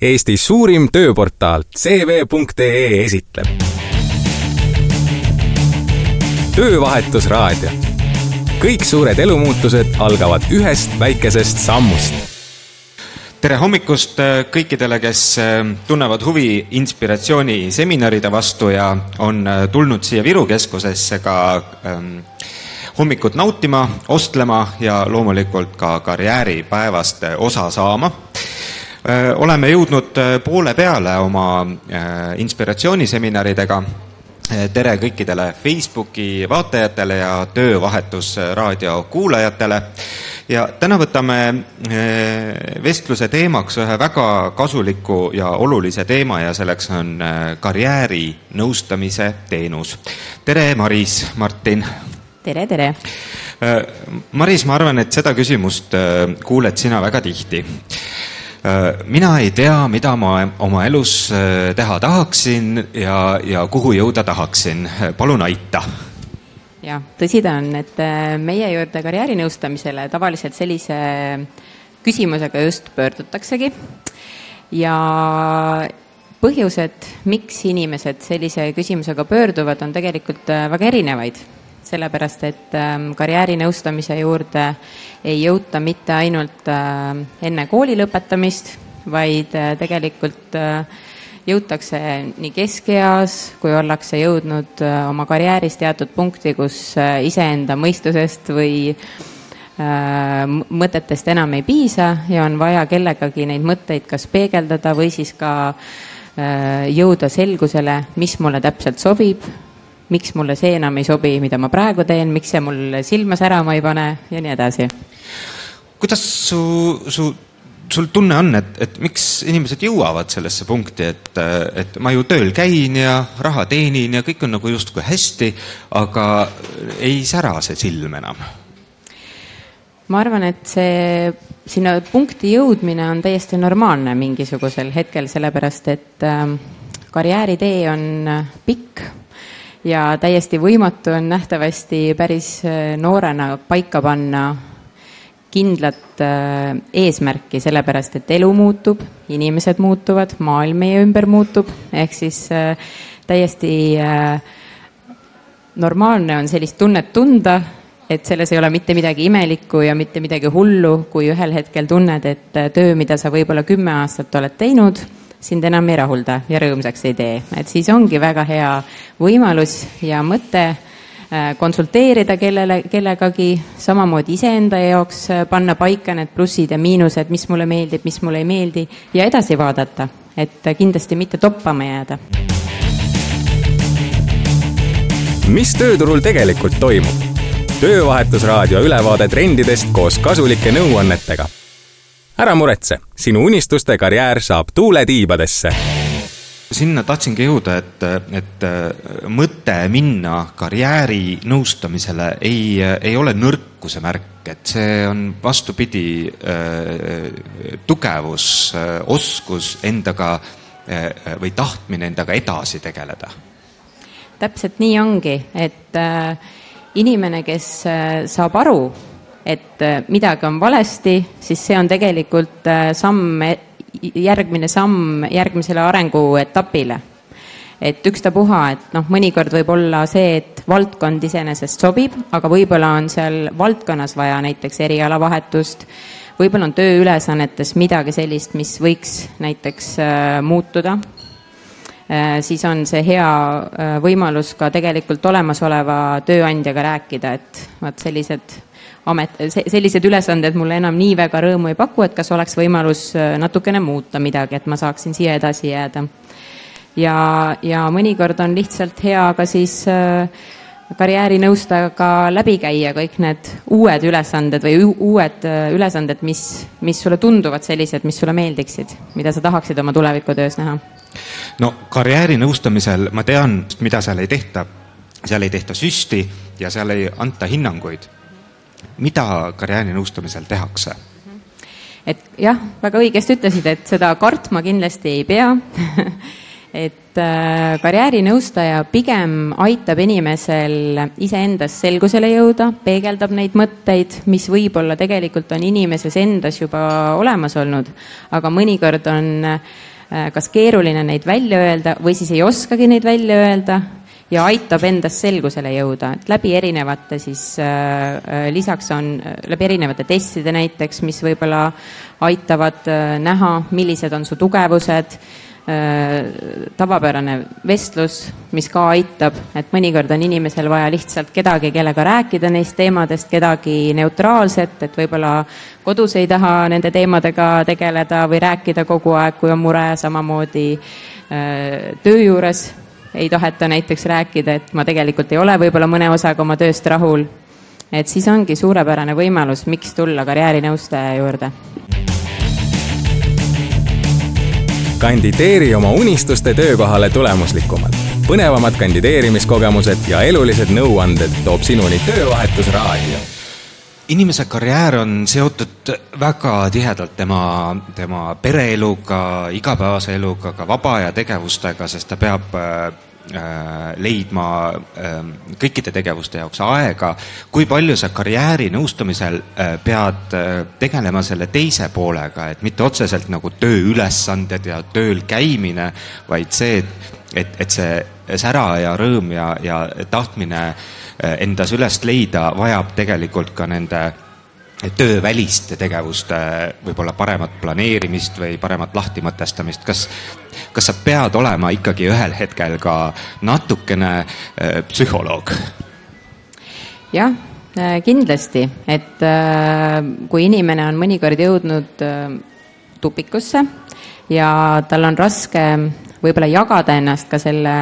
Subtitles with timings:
[0.00, 3.46] Eesti suurim tööportaal CV.ee esitleb.
[6.56, 7.70] töövahetusraadio.
[8.62, 12.14] kõik suured elumuutused algavad ühest väikesest sammust
[13.40, 20.24] tere hommikust äh, kõikidele, kes äh, tunnevad huvi inspiratsiooniseminaride vastu ja on äh, tulnud siia
[20.24, 21.36] Viru keskusesse ka
[21.84, 22.18] ähm,
[22.98, 28.10] hommikut nautima, ostlema ja loomulikult ka karjääripäevast osa saama.
[29.36, 31.66] Oleme jõudnud poole peale oma
[32.36, 33.82] inspiratsiooniseminaridega
[34.74, 39.82] tere kõikidele Facebooki vaatajatele ja Töövahetusraadio kuulajatele.
[40.48, 41.54] ja täna võtame
[42.82, 47.18] vestluse teemaks ühe väga kasuliku ja olulise teema ja selleks on
[47.60, 49.98] karjäärinõustamise teenus.
[50.44, 51.84] tere, Maris, Martin
[52.42, 52.94] tere, tere!
[53.60, 53.82] Äh,
[54.32, 57.64] Maris, ma arvan, et seda küsimust äh, kuuled sina väga tihti.
[58.60, 61.32] Äh, mina ei tea, mida ma oma elus
[61.76, 64.88] teha tahaksin ja, ja kuhu jõuda tahaksin.
[65.16, 65.82] palun aita.
[66.84, 67.98] Jah, tõsi ta on, et
[68.40, 70.98] meie juurde karjäärinõustamisele tavaliselt sellise
[72.04, 73.72] küsimusega just pöördutaksegi.
[74.72, 74.94] Ja
[76.40, 81.40] põhjused, miks inimesed sellise küsimusega pöörduvad, on tegelikult väga erinevaid
[81.90, 84.66] sellepärast et ähm, karjäärinõustamise juurde
[85.24, 88.74] ei jõuta mitte ainult äh, enne kooli lõpetamist,
[89.10, 91.00] vaid äh, tegelikult äh,
[91.48, 91.98] jõutakse
[92.36, 96.92] nii keskeas, kui ollakse jõudnud oma karjääris teatud punkti, kus
[97.24, 98.92] iseenda mõistusest või
[99.80, 105.72] mõtetest enam ei piisa ja on vaja kellegagi neid mõtteid kas peegeldada või siis ka
[106.92, 109.48] jõuda selgusele, mis mulle täpselt sobib
[110.10, 113.76] miks mulle see enam ei sobi, mida ma praegu teen, miks see mul silma särama
[113.76, 114.88] ei pane ja nii edasi.
[116.00, 116.60] kuidas su,
[117.08, 117.28] su,
[117.92, 121.30] sul tunne on, et, et miks inimesed jõuavad sellesse punkti, et,
[121.82, 125.52] et ma ju tööl käin ja raha teenin ja kõik on nagu justkui hästi,
[126.00, 126.24] aga
[126.98, 128.42] ei sära see silm enam?
[130.10, 131.30] ma arvan, et see
[131.70, 136.56] sinna punkti jõudmine on täiesti normaalne mingisugusel hetkel, sellepärast et äh,
[137.14, 138.30] karjääritee on
[138.66, 139.19] pikk
[139.84, 144.44] ja täiesti võimatu on nähtavasti päris äh, noorena paika panna
[145.50, 152.46] kindlat äh, eesmärki, sellepärast et elu muutub, inimesed muutuvad, maailm meie ümber muutub, ehk siis
[152.52, 152.76] äh,
[153.26, 153.94] täiesti
[155.78, 157.60] normaalne on sellist tunnet tunda,
[158.10, 162.26] et selles ei ole mitte midagi imelikku ja mitte midagi hullu, kui ühel hetkel tunned,
[162.26, 164.98] et töö, mida sa võib-olla kümme aastat oled teinud,
[165.40, 168.70] sind enam ei rahulda ja rõõmsaks ei tee, et siis ongi väga hea
[169.20, 176.74] võimalus ja mõte äh, konsulteerida kellele, kellegagi, samamoodi iseenda jaoks äh, panna paika need plussid
[176.74, 181.38] ja miinused, mis mulle meeldib, mis mulle ei meeldi ja edasi vaadata, et kindlasti mitte
[181.38, 182.18] toppama jääda.
[185.50, 187.28] mis tööturul tegelikult toimub?
[187.80, 191.48] töövahetusraadio ülevaade trendidest koos kasulike nõuannetega
[192.40, 195.72] ära muretse, sinu unistuste karjäär saab tuule tiibadesse.
[196.72, 198.04] sinna tahtsingi jõuda, et,
[198.38, 198.64] et
[199.28, 208.46] mõte minna karjäärinõustamisele ei, ei ole nõrkuse märk, et see on vastupidi äh, tugevus,
[208.78, 213.28] äh, oskus endaga äh, või tahtmine endaga edasi tegeleda.
[214.38, 215.98] täpselt nii ongi, et
[216.94, 217.66] inimene, kes
[218.32, 218.78] saab aru,
[219.46, 223.42] et äh, midagi on valesti, siis see on tegelikult äh, samm,
[224.14, 227.00] järgmine samm järgmisele arenguetapile.
[227.80, 233.08] et ükstapuha, et noh, mõnikord võib olla see, et valdkond iseenesest sobib, aga võib-olla on
[233.08, 235.86] seal valdkonnas vaja näiteks erialavahetust,
[236.36, 240.98] võib-olla on tööülesannetes midagi sellist, mis võiks näiteks äh, muutuda
[242.42, 243.26] siis on see hea
[244.02, 248.56] võimalus ka tegelikult olemasoleva tööandjaga rääkida, et vot sellised
[249.10, 253.34] amet, sellised ülesanded mulle enam nii väga rõõmu ei paku, et kas oleks võimalus äh,
[253.40, 256.06] natukene muuta midagi, et ma saaksin siia edasi jääda.
[256.96, 257.16] ja,
[257.62, 260.28] ja mõnikord on lihtsalt hea ka siis äh,
[260.98, 267.66] karjäärinõustajaga läbi käia kõik need uued ülesanded või uued äh, ülesanded, mis, mis sulle tunduvad
[267.66, 270.78] sellised, mis sulle meeldiksid, mida sa tahaksid oma tulevikutöös näha?
[271.60, 274.66] no karjäärinõustamisel ma tean, mida seal ei tehta,
[275.24, 276.24] seal ei tehta süsti
[276.60, 278.19] ja seal ei anta hinnanguid
[278.98, 280.96] mida karjäärinõustamisel tehakse?
[282.06, 285.52] et jah, väga õigesti ütlesid, et seda kartma kindlasti ei pea
[286.72, 295.50] et äh, karjäärinõustaja pigem aitab inimesel iseendas selgusele jõuda, peegeldab neid mõtteid, mis võib-olla tegelikult
[295.56, 296.80] on inimeses endas juba
[297.18, 297.90] olemas olnud,
[298.30, 299.80] aga mõnikord on äh,
[300.34, 303.80] kas keeruline neid välja öelda või siis ei oskagi neid välja öelda
[304.30, 309.12] ja aitab endas selgusele jõuda, et läbi erinevate siis äh, lisaks on
[309.50, 311.66] läbi erinevate testide näiteks, mis võib-olla
[312.26, 317.34] aitavad äh, näha, millised on su tugevused äh,, tavapärane
[317.66, 318.20] vestlus,
[318.54, 323.94] mis ka aitab, et mõnikord on inimesel vaja lihtsalt kedagi, kellega rääkida neist teemadest, kedagi
[323.98, 325.40] neutraalset, et võib-olla
[325.82, 331.98] kodus ei taha nende teemadega tegeleda või rääkida kogu aeg, kui on mure, samamoodi äh,
[332.06, 332.62] töö juures
[333.14, 337.24] ei taheta näiteks rääkida, et ma tegelikult ei ole võib-olla mõne osaga oma tööst rahul,
[337.92, 341.52] et siis ongi suurepärane võimalus, miks tulla karjäärinõustaja juurde.
[345.00, 347.96] kandideeri oma unistuste töökohale tulemuslikumalt.
[348.26, 353.39] põnevamad kandideerimiskogemused ja elulised nõuanded toob sinuni Töövahetusraadio
[354.10, 361.86] inimese karjäär on seotud väga tihedalt tema, tema pereeluga, igapäevase eluga, ka vaba aja tegevustega,
[361.88, 362.90] sest ta peab äh,
[364.02, 365.18] leidma äh,
[365.60, 367.14] kõikide tegevuste jaoks aega.
[367.50, 373.28] kui palju sa karjääri nõustamisel äh, pead äh, tegelema selle teise poolega, et mitte otseselt
[373.28, 375.92] nagu tööülesanded ja tööl käimine,
[376.28, 380.88] vaid see, et, et, et see sära ja rõõm ja, ja tahtmine äh,
[381.20, 384.00] endas üles leida, vajab tegelikult ka nende
[384.96, 386.36] tööväliste tegevuste
[386.84, 390.06] võib-olla paremat planeerimist või paremat lahtimõtestamist, kas,
[390.72, 393.12] kas sa pead olema ikkagi ühel hetkel ka
[393.44, 395.52] natukene äh, psühholoog?
[397.12, 397.34] jah,
[397.76, 399.98] eh, kindlasti, et äh,
[400.30, 402.38] kui inimene on mõnikord jõudnud äh,
[403.00, 403.64] tupikusse
[404.32, 404.50] ja
[404.88, 405.66] tal on raske
[406.20, 407.74] võib-olla jagada ennast ka selle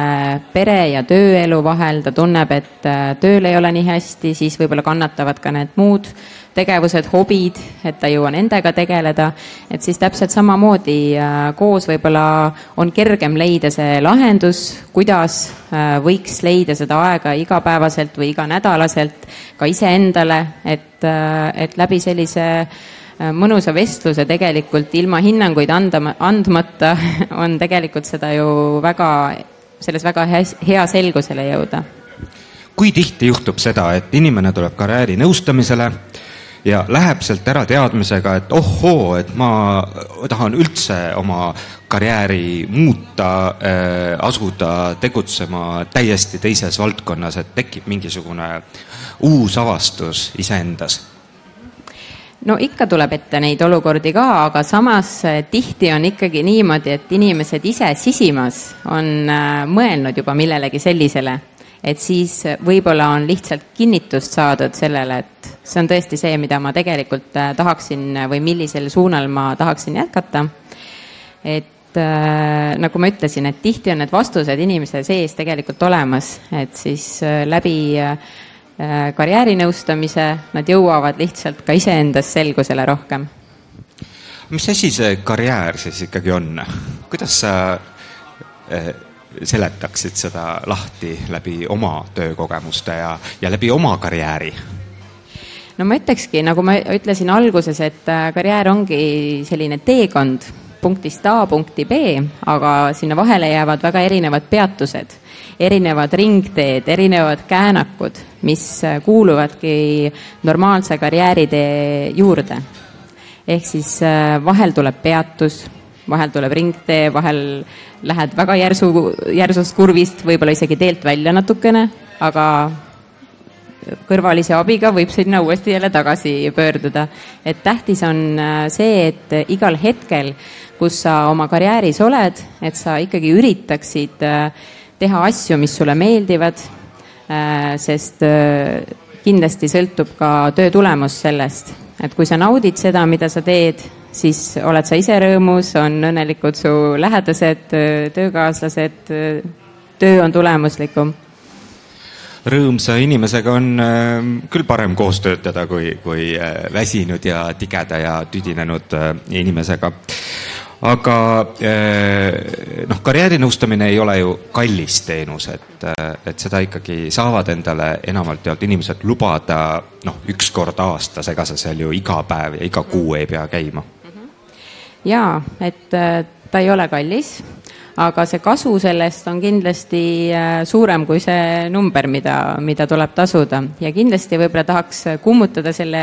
[0.53, 4.85] pere ja tööelu vahel, ta tunneb, et äh, tööl ei ole nii hästi, siis võib-olla
[4.85, 6.07] kannatavad ka need muud
[6.55, 9.29] tegevused, hobid, et ta ei jõua nendega tegeleda,
[9.71, 12.25] et siis täpselt samamoodi äh, koos võib-olla
[12.79, 14.63] on kergem leida see lahendus,
[14.95, 19.27] kuidas äh, võiks leida seda aega igapäevaselt või iganädalaselt
[19.59, 22.47] ka iseendale, et, et läbi sellise
[23.19, 26.95] mõnusa vestluse tegelikult ilma hinnanguid anda, andmata
[27.43, 29.09] on tegelikult seda ju väga,
[29.81, 30.25] selles väga
[30.67, 31.83] hea selgusele jõuda.
[32.79, 35.91] kui tihti juhtub seda, et inimene tuleb karjäärinõustamisele
[36.65, 39.83] ja läheb sealt ära teadmisega, et ohoo, et ma
[40.31, 41.53] tahan üldse oma
[41.91, 48.61] karjääri muuta äh,, asuda tegutsema täiesti teises valdkonnas, et tekib mingisugune
[49.27, 51.01] uus avastus iseendas
[52.45, 57.11] no ikka tuleb ette neid olukordi ka, aga samas eh, tihti on ikkagi niimoodi, et
[57.15, 61.35] inimesed ise sisimas on eh, mõelnud juba millelegi sellisele,
[61.83, 66.73] et siis võib-olla on lihtsalt kinnitust saadud sellele, et see on tõesti see, mida ma
[66.75, 70.45] tegelikult eh, tahaksin või millisel suunal ma tahaksin jätkata.
[71.43, 71.75] et
[72.79, 77.07] nagu ma ütlesin, et tihti on need vastused inimese sees tegelikult olemas, et siis
[77.49, 78.17] läbi Äh,
[79.15, 83.27] karjäärinõustamise, nad jõuavad lihtsalt ka iseendas selgusele rohkem.
[84.49, 86.61] mis asi see karjäär siis ikkagi on?
[87.09, 87.73] kuidas sa
[88.71, 88.93] äh,
[89.43, 94.53] seletaksid seda lahti läbi oma töökogemuste ja, ja läbi oma karjääri?
[95.77, 100.47] no ma ütlekski, nagu ma ütlesin alguses, et äh, karjäär ongi selline teekond
[100.81, 101.91] punktist A punkti B,
[102.45, 105.19] aga sinna vahele jäävad väga erinevad peatused
[105.59, 110.11] erinevad ringteed, erinevad käänakud, mis kuuluvadki
[110.43, 112.57] normaalse karjääritee juurde.
[113.47, 115.63] ehk siis äh, vahel tuleb peatus,
[116.09, 117.63] vahel tuleb ringtee, vahel
[118.03, 118.91] lähed väga järsu,
[119.33, 122.45] järsust kurvist võib-olla isegi teelt välja natukene, aga
[124.09, 127.07] kõrvalise abiga võib sinna uuesti jälle tagasi pöörduda.
[127.45, 130.33] et tähtis on äh, see, et igal hetkel,
[130.79, 134.51] kus sa oma karjääris oled, et sa ikkagi üritaksid äh,
[134.99, 136.59] teha asju, mis sulle meeldivad,
[137.77, 138.81] sest äh,
[139.23, 144.57] kindlasti sõltub ka töö tulemus sellest, et kui sa naudid seda, mida sa teed, siis
[144.65, 149.15] oled sa ise rõõmus, on õnnelikud su lähedased, äh, töökaaslased,
[149.99, 151.13] töö on tulemuslikum.
[152.49, 158.13] Rõõmsa inimesega on äh, küll parem koos töötada kui, kui äh, väsinud ja tigeda ja
[158.31, 159.09] tüdinenud äh,
[159.41, 159.91] inimesega
[160.81, 161.15] aga
[161.59, 167.91] eh, noh, karjäärinõustamine ei ole ju kallis teenus, et, eh, et seda ikkagi saavad endale
[168.07, 172.67] enamalt jaolt inimesed lubada noh, üks kord aastas, ega sa seal ju iga päev ja
[172.67, 173.83] iga kuu ei pea käima.
[175.05, 177.41] jaa, et eh, ta ei ole kallis,
[177.99, 180.31] aga see kasu sellest on kindlasti
[180.63, 186.01] suurem kui see number, mida, mida tuleb tasuda ja kindlasti võib-olla tahaks kummutada selle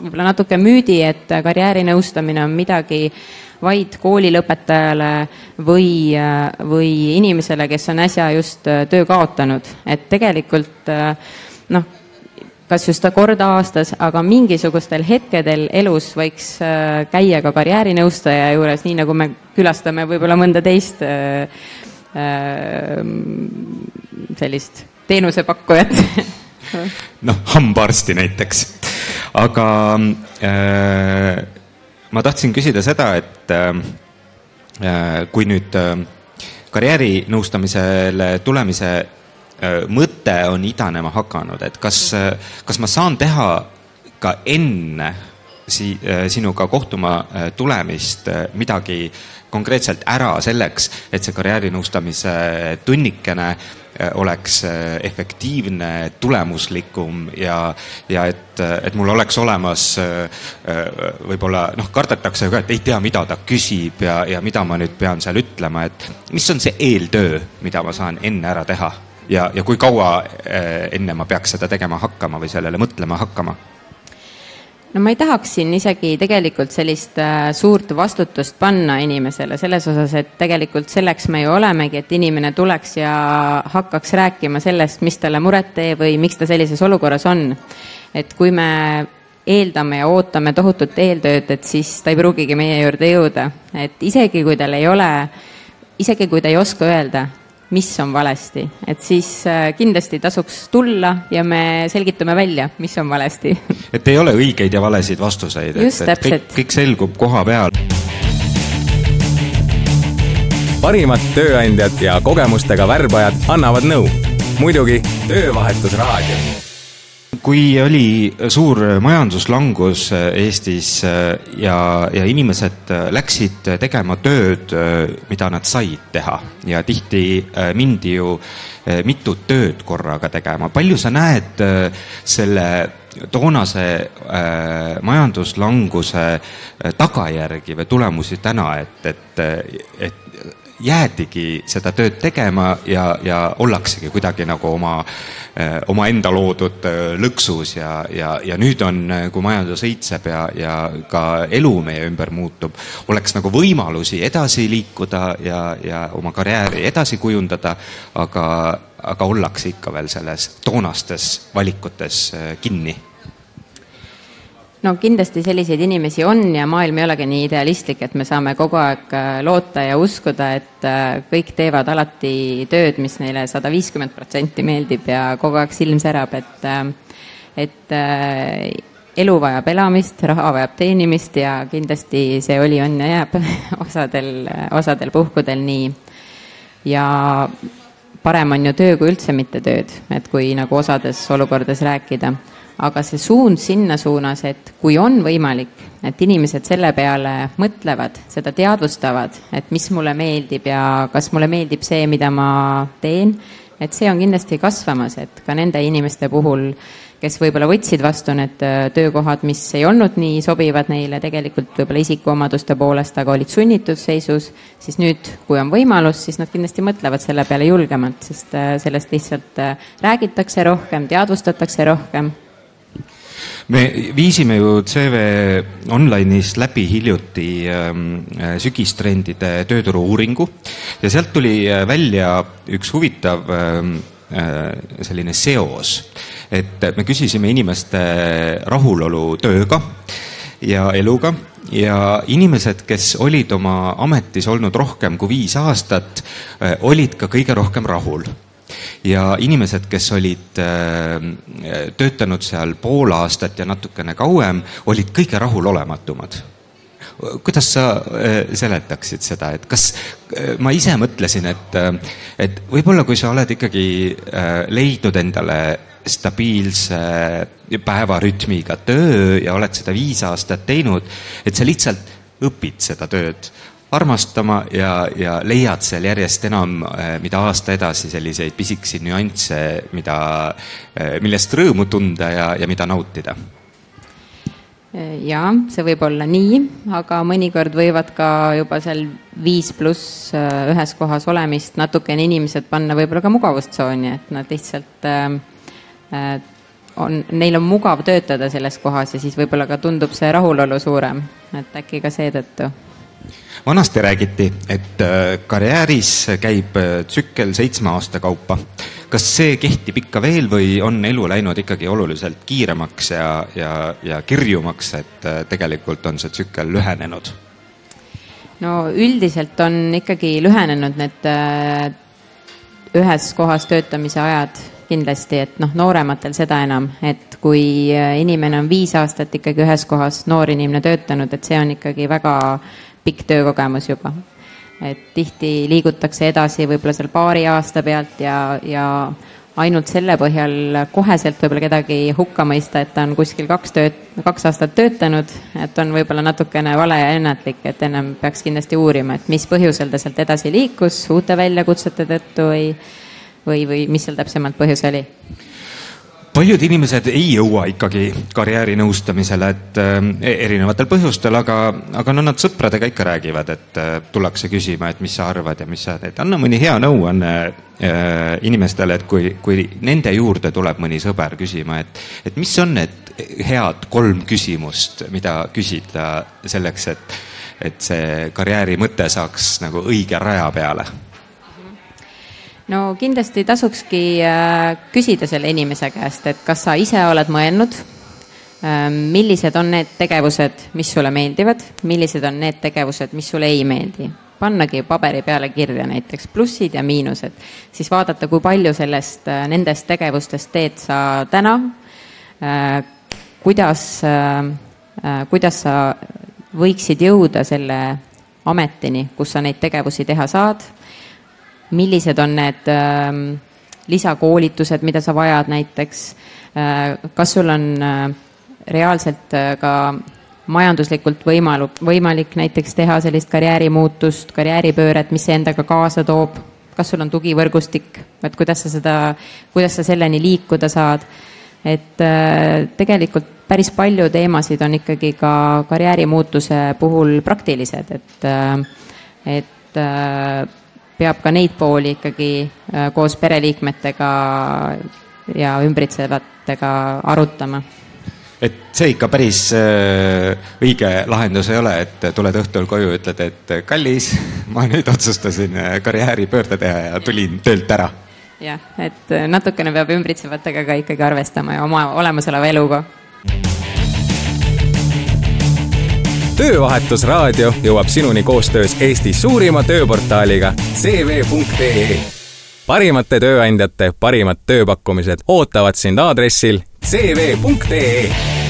[0.00, 3.06] võib-olla natuke müüdi, et karjäärinõustamine on midagi
[3.62, 5.10] vaid koolilõpetajale
[5.66, 6.14] või,
[6.70, 10.90] või inimesele, kes on äsja just töö kaotanud, et tegelikult
[11.74, 11.84] noh,
[12.68, 18.98] kas just kord aastas, aga mingisugustel hetkedel elus võiks äh, käia ka karjäärinõustaja juures, nii
[19.02, 21.44] nagu me külastame võib-olla mõnda teist äh,
[22.16, 23.02] äh,
[24.40, 25.92] sellist teenusepakkujat
[27.28, 28.64] noh, hambaarsti näiteks.
[29.44, 29.66] aga
[30.40, 31.44] äh,
[32.14, 33.74] ma tahtsin küsida seda, et äh,
[35.34, 35.98] kui nüüd äh,
[36.74, 38.94] karjäärinõustamisele tulemise
[39.64, 42.32] Äh, mõte on idanema hakanud, et kas, äh,
[42.66, 43.46] kas ma saan teha
[44.18, 45.12] ka enne
[45.68, 47.14] si-, äh, sinuga kohtuma
[47.56, 49.12] tulemist midagi
[49.50, 52.34] konkreetselt ära selleks, et see karjäärinõustamise
[52.84, 53.54] tunnikene
[54.18, 54.64] oleks
[55.06, 57.68] efektiivne, tulemuslikum ja,
[58.10, 59.84] ja et, et mul oleks olemas
[61.30, 64.98] võib-olla noh, kardetakse ka, et ei tea, mida ta küsib ja, ja mida ma nüüd
[64.98, 68.90] pean seal ütlema, et mis on see eeltöö, mida ma saan enne ära teha
[69.28, 73.56] ja, ja kui kaua äh, enne ma peaks seda tegema hakkama või sellele mõtlema hakkama?
[74.94, 80.14] No ma ei tahaks siin isegi tegelikult sellist äh, suurt vastutust panna inimesele selles osas,
[80.14, 83.14] et tegelikult selleks me ju olemegi, et inimene tuleks ja
[83.74, 87.50] hakkaks rääkima sellest, mis talle muret teeb või miks ta sellises olukorras on.
[88.14, 89.06] et kui me
[89.46, 94.44] eeldame ja ootame tohutut eeltööd, et siis ta ei pruugigi meie juurde jõuda, et isegi
[94.44, 95.08] kui tal ei ole,
[95.98, 97.26] isegi kui ta ei oska öelda,
[97.74, 103.10] mis on valesti, et siis äh, kindlasti tasuks tulla ja me selgitame välja, mis on
[103.10, 103.54] valesti.
[103.96, 107.82] et ei ole õigeid ja valesid vastuseid, et, et kõik, kõik selgub koha peal.
[110.84, 114.04] parimad tööandjad ja kogemustega värbajad annavad nõu.
[114.60, 116.73] muidugi Töövahetusraadio
[117.42, 125.48] kui oli suur majanduslangus Eestis äh, ja, ja inimesed äh, läksid tegema tööd, äh, mida
[125.52, 126.36] nad said teha
[126.68, 127.24] ja tihti
[127.74, 128.38] mindi ju
[129.04, 130.68] mitut tööd korraga tegema.
[130.68, 131.62] palju sa näed
[132.24, 132.66] selle
[133.30, 136.26] toonase äh, majanduslanguse
[136.98, 139.42] tagajärgi või tulemusi täna, et, et,
[139.98, 140.23] et
[140.84, 144.98] jäädigi seda tööd tegema ja, ja ollaksegi kuidagi nagu oma,
[145.56, 150.42] eh, omaenda loodud eh, lõksus ja, ja, ja nüüd on, eh, kui majandus õitseb ja,
[150.58, 150.74] ja
[151.10, 152.76] ka elu meie ümber muutub,
[153.08, 157.76] oleks nagu võimalusi edasi liikuda ja, ja oma karjääri edasi kujundada,
[158.20, 158.46] aga,
[159.14, 162.24] aga ollakse ikka veel selles toonastes valikutes
[162.60, 162.96] kinni
[164.84, 168.76] no kindlasti selliseid inimesi on ja maailm ei olegi nii idealistlik, et me saame kogu
[168.80, 174.12] aeg äh, loota ja uskuda, et äh, kõik teevad alati tööd, mis neile sada viiskümmend
[174.16, 176.82] protsenti meeldib ja kogu aeg silm särab, et, äh,
[177.64, 177.94] et
[179.24, 183.38] elu vajab elamist, raha vajab teenimist ja kindlasti see oli, on ja jääb
[183.86, 184.32] osadel,
[184.74, 185.92] osadel puhkudel nii.
[186.92, 187.06] ja
[188.22, 192.34] parem on ju töö kui üldse mitte tööd, et kui nagu osades olukordades rääkida
[192.82, 198.52] aga see suund sinna suunas, et kui on võimalik, et inimesed selle peale mõtlevad, seda
[198.52, 202.48] teadvustavad, et mis mulle meeldib ja kas mulle meeldib see, mida ma
[203.00, 203.36] teen,
[203.80, 206.72] et see on kindlasti kasvamas, et ka nende inimeste puhul,
[207.24, 212.02] kes võib-olla võtsid vastu need äh, töökohad, mis ei olnud nii sobivad neile tegelikult võib-olla
[212.02, 214.50] isikuomaduste poolest, aga olid sunnitud seisus,
[214.82, 219.14] siis nüüd, kui on võimalus, siis nad kindlasti mõtlevad selle peale julgemalt, sest äh, sellest
[219.14, 222.34] lihtsalt äh, räägitakse rohkem, teadvustatakse rohkem
[223.68, 225.20] me viisime ju CV
[225.88, 228.02] Online'is läbi hiljuti ähm,
[228.36, 230.48] äh, sügistrendide tööturu uuringu
[231.02, 233.96] ja sealt tuli äh, välja üks huvitav ähm,
[234.28, 235.96] äh, selline seos,
[236.52, 238.04] et me küsisime inimeste
[238.68, 239.80] rahulolu tööga
[240.60, 241.32] ja eluga
[241.72, 246.20] ja inimesed, kes olid oma ametis olnud rohkem kui viis aastat,
[246.84, 248.26] olid ka kõige rohkem rahul
[249.04, 251.28] ja inimesed, kes olid äh,
[251.96, 256.40] töötanud seal pool aastat ja natukene kauem, olid kõige rahulolematumad.
[257.44, 261.78] Kuidas sa äh, seletaksid seda, et kas äh, ma ise mõtlesin, et,
[262.40, 263.86] et võib-olla kui sa oled ikkagi
[264.74, 265.58] leidnud endale
[266.04, 266.98] stabiilse
[267.84, 271.06] päevarütmiga töö ja oled seda viis aastat teinud,
[271.44, 272.12] et sa lihtsalt
[272.44, 273.48] õpid seda tööd
[273.90, 279.58] armastama ja, ja leiad seal järjest enam, eh, mida aasta edasi, selliseid pisikesi nüansse,
[279.96, 280.16] mida,
[280.96, 283.36] eh, millest rõõmu tunda ja, ja mida nautida.
[284.94, 286.58] Jaa, see võib olla nii,
[286.94, 289.00] aga mõnikord võivad ka juba seal
[289.42, 295.10] viis pluss eh, ühes kohas olemist natukene inimesed panna võib-olla ka mugavustsooni, et nad lihtsalt
[296.94, 301.24] on, neil on mugav töötada selles kohas ja siis võib-olla ka tundub see rahulolu suurem,
[301.58, 302.70] et äkki ka seetõttu
[303.66, 308.58] vanasti räägiti, et äh, karjääris käib äh, tsükkel seitsme aasta kaupa.
[309.08, 314.22] kas see kehtib ikka veel või on elu läinud ikkagi oluliselt kiiremaks ja, ja, ja
[314.22, 317.30] kirjumaks, et äh, tegelikult on see tsükkel lühenenud?
[318.60, 321.26] no üldiselt on ikkagi lühenenud need
[322.94, 327.90] ühes kohas töötamise ajad kindlasti, et noh, noorematel seda enam, et kui
[328.20, 332.34] inimene on viis aastat ikkagi ühes kohas, noor inimene töötanud, et see on ikkagi väga
[333.04, 334.12] pikk töökogemus juba.
[334.82, 339.12] et tihti liigutakse edasi võib-olla seal paari aasta pealt ja, ja
[339.56, 344.48] ainult selle põhjal koheselt võib-olla kedagi hukka mõista, et ta on kuskil kaks tööd, kaks
[344.50, 345.30] aastat töötanud,
[345.62, 349.94] et on võib-olla natukene vale ja ennatlik, et ennem peaks kindlasti uurima, et mis põhjusel
[349.94, 352.68] ta sealt edasi liikus, uute väljakutsete tõttu või
[353.46, 355.04] või, või mis seal täpsemalt põhjus oli?
[356.34, 359.98] Paljud inimesed ei jõua ikkagi karjäärinõustamisele, et äh,
[360.46, 361.58] erinevatel põhjustel, aga,
[362.00, 365.68] aga no nad sõpradega ikka räägivad, et äh, tullakse küsima, et mis sa arvad ja
[365.70, 366.18] mis sa teed.
[366.22, 367.54] anna mõni hea nõuanne äh,
[368.42, 373.14] inimestele, et kui, kui nende juurde tuleb mõni sõber küsima, et, et mis on need
[373.46, 377.18] head kolm küsimust, mida küsida selleks, et,
[377.70, 381.03] et see karjääri mõte saaks nagu õige raja peale
[382.68, 387.76] no kindlasti tasukski äh, küsida selle inimese käest, et kas sa ise oled mõelnud,
[388.64, 393.64] ähm, millised on need tegevused, mis sulle meeldivad, millised on need tegevused, mis sulle ei
[393.64, 394.10] meeldi.
[394.34, 397.32] pannagi paberi peale kirja näiteks plussid ja miinused,
[397.72, 401.54] siis vaadata, kui palju sellest, äh, nendest tegevustest teed sa täna,
[402.42, 402.84] äh,
[403.44, 404.00] kuidas,
[405.30, 405.94] kuidas sa
[406.56, 407.76] võiksid jõuda selle
[408.44, 410.62] ametini, kus sa neid tegevusi teha saad
[411.70, 413.38] millised on need äh,
[413.86, 416.16] lisakoolitused, mida sa vajad näiteks?
[416.56, 418.14] Äh,, kas sul on äh,
[418.66, 419.94] reaalselt äh, ka
[420.46, 426.36] majanduslikult võimalu-, võimalik näiteks teha sellist karjäärimuutust, karjääripööret, mis see endaga kaasa toob,
[426.76, 428.96] kas sul on tugivõrgustik, et kuidas sa seda,
[429.52, 431.06] kuidas sa selleni liikuda saad,
[431.64, 432.02] et
[432.76, 438.28] tegelikult päris palju teemasid on ikkagi ka karjäärimuutuse puhul praktilised, et
[439.24, 439.80] et
[440.98, 444.10] peab ka neid pooli ikkagi äh, koos pereliikmetega
[445.34, 447.62] ja ümbritsevatega arutama
[448.44, 453.54] et see ikka päris äh, õige lahendus ei ole, et tuled õhtul koju, ütled, et
[453.66, 454.12] kallis,
[454.54, 457.90] ma nüüd otsustasin äh, karjääripöörde teha ja tulin töölt ära.
[458.44, 462.84] jah, et natukene peab ümbritsevatega ka ikkagi arvestama ja oma olemasoleva eluga
[466.36, 471.98] töövahetusraadio jõuab sinuni koostöös Eesti suurima tööportaaliga CV.ee.
[472.66, 478.43] parimate tööandjate parimad tööpakkumised ootavad sind aadressil CV.ee